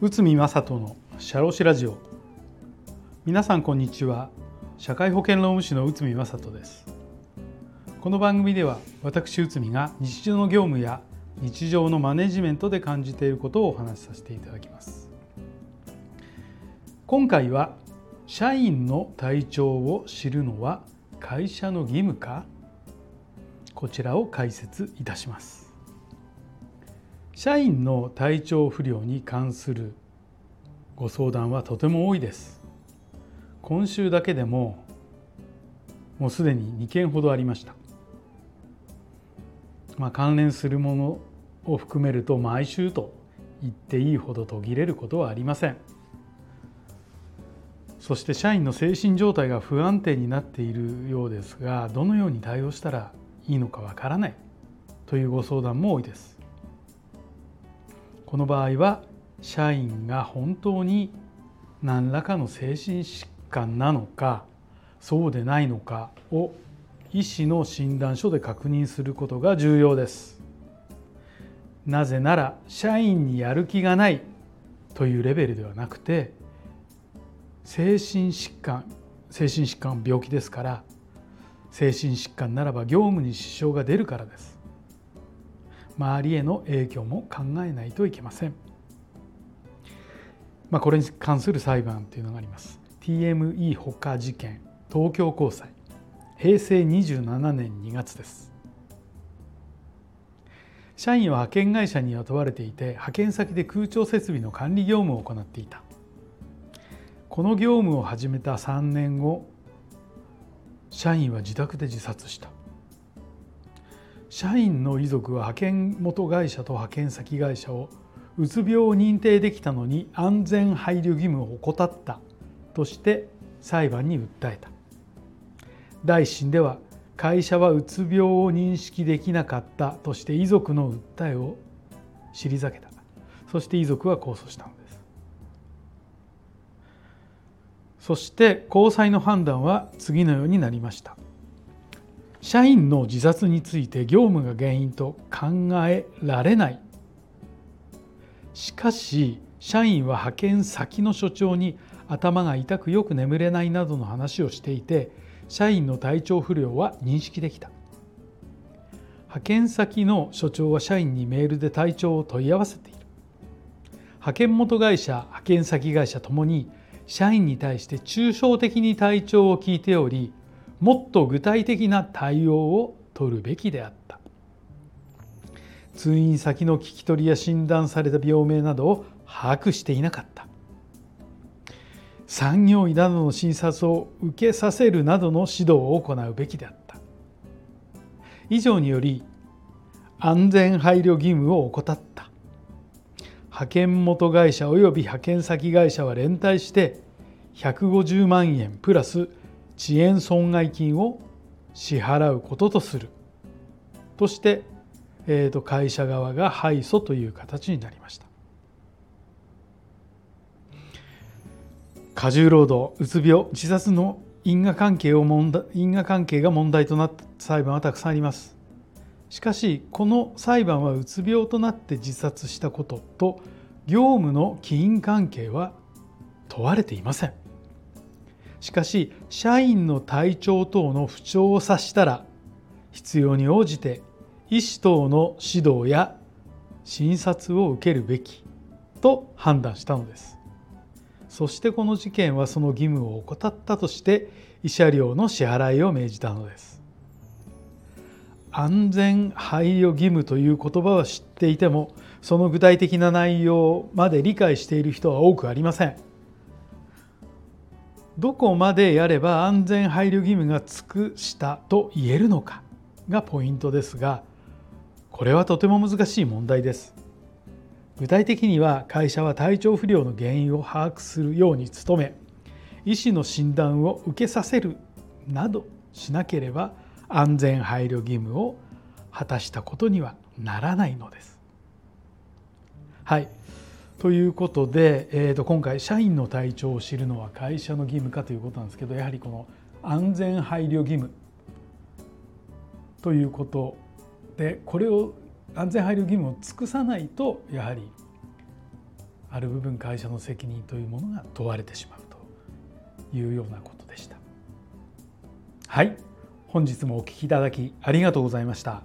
[0.00, 1.96] 内海正人の社労士ラジオ。
[3.24, 4.28] 皆さんこんにちは。
[4.76, 6.84] 社会保険労務士の内海正人です。
[8.02, 11.00] この番組では私内海が日常の業務や
[11.40, 15.08] 日常のマネジメントで感じていることをお話しさせていただきます。
[17.06, 17.74] 今回は
[18.26, 20.82] 社員の体調を知るのは
[21.20, 22.44] 会社の義務か
[23.78, 25.72] こちらを解説いたします。
[27.32, 29.94] 社員の体調不良に関する
[30.96, 32.60] ご相談はとても多いです。
[33.62, 34.84] 今週だけでも
[36.18, 37.76] もうすでに2件ほどありました。
[39.96, 41.20] まあ、関連するもの
[41.64, 43.14] を含めると毎週と
[43.62, 45.76] 言っていいほど途切れることはありません。
[48.00, 53.12] そして社員の精神状態が不安定になっているようですがどのように対応したら
[53.48, 54.34] いいのかわからない。
[55.06, 56.38] というご相談も多いです。
[58.26, 59.02] この場合は
[59.40, 61.10] 社員が本当に
[61.82, 64.44] 何らかの精神疾患なのか
[65.00, 66.52] そうでないのかを
[67.12, 70.42] 医師の診断書で確認することが重要です。
[71.86, 74.20] なぜなら社員にやる気がない
[74.92, 76.34] というレベルではなくて
[77.64, 78.84] 精神疾患
[79.30, 80.82] 精神疾患病気ですから
[81.78, 84.58] 精神疾患ならば業務に支障が出るからです。
[85.96, 88.54] 周りへの影響も考えないといけません、
[90.70, 92.80] まあ、これに関する裁判というのがあります。
[93.00, 94.60] TME ほか事件
[94.92, 95.68] 東京高裁。
[96.36, 98.50] 平成27年2月です。
[100.96, 105.84] 社員は派遣会社に雇われていて派遣先で空調設備の管理業務を行っていた。
[107.28, 109.48] この業務を始めた3年後
[110.90, 112.48] 社員は自宅で自殺した。
[114.28, 117.88] 社員の遺族は派遣元会社と派遣先会社を
[118.36, 122.20] うつ病を認定できたのに安全配慮義務を怠った
[122.74, 123.28] として
[123.60, 124.70] 裁判に訴えた。
[126.04, 126.78] 第一審では
[127.16, 131.56] 会社はうつ病を認識できなかったとして遺族の訴えを
[132.32, 132.88] 退けた。
[133.50, 134.87] そして遺族は控訴したのです。
[138.00, 141.16] そして高裁の判断は次のようになりました。
[142.40, 146.80] 社員の自殺について業務が原因と考えられない。
[148.54, 155.10] しかし社員は派遣先の所長に頭が痛くよく眠れないなどの話をしていて
[155.48, 157.70] 社員の体調不良は認識できた。
[159.24, 162.98] 派遣先の所長は社員にメールで体調を問い合わせている。
[164.14, 166.70] 派遣元会社派遣先会社ともに
[167.08, 170.30] 社員に対して抽象的に体調を聞いており
[170.78, 174.20] もっと具体的な対応を取るべきであった。
[175.96, 180.46] 通院先の聞き取りや診断された病名などを把握していなかった。
[182.26, 186.98] 産業医などの診察を受けさせるなどの指導を行うべきであった。
[188.50, 189.24] 以上により
[190.20, 192.27] 安全配慮義務を怠った。
[193.58, 197.00] 派遣元会社及び派遣先会社は連帯して
[197.56, 199.28] 150万円プラス
[199.76, 201.18] 遅延損害金を
[201.74, 203.08] 支払うこととする。
[204.16, 204.62] として、
[205.26, 208.26] えー、と会社側が敗訴という形になりました。
[212.14, 218.57] 過重労働うつ病自殺の因果関係を問題因果関係が問題となった裁判はたくさんあります。
[219.30, 223.40] しかしこの裁判はうつ病となって自殺したことと
[223.86, 225.72] 業務の起因関係は
[226.48, 227.34] 問われていません。
[228.60, 232.24] しかし社員の体調等の不調を察したら
[232.90, 234.02] 必要に応じて
[234.50, 236.16] 医師等の指導や
[236.84, 238.42] 診察を受けるべき
[239.00, 240.38] と判断したのです。
[241.28, 244.30] そしてこの事件はその義務を怠ったとして
[244.64, 246.77] 慰謝料の支払いを命じたのです。
[248.58, 255.96] 安全配慮義務という言葉は知っていてもその具体的な内容まで理解している人は多くありません。
[258.18, 262.62] どこまでやれば安全配慮義務が尽くしたと言えるのか
[263.08, 264.24] がポイントですが
[265.12, 266.96] これはとても難しい問題です。
[268.00, 272.12] 具体的には会社は体調不良の原因を把握するように努め
[272.84, 274.78] 医師の診断を受けさせる
[275.28, 276.72] などしなければ
[277.08, 278.56] 安全配慮義務を
[279.10, 281.38] 果たしたことにはならないのです。
[283.04, 283.28] はい
[283.98, 289.46] ということで、えー、と今回社員の体調を知るのは会社の義務かということなんですけどやはりこの
[289.82, 291.10] 安全配慮義務
[293.02, 293.76] ということ
[294.36, 295.14] でこれを
[295.54, 297.90] 安全配慮義務を尽くさないとやはり
[299.30, 304.16] ある部分会社の責任というものが問われてしまうというようなことでした。
[305.66, 306.07] はい
[306.58, 308.82] 本日もお聴きいただきありがとうございました。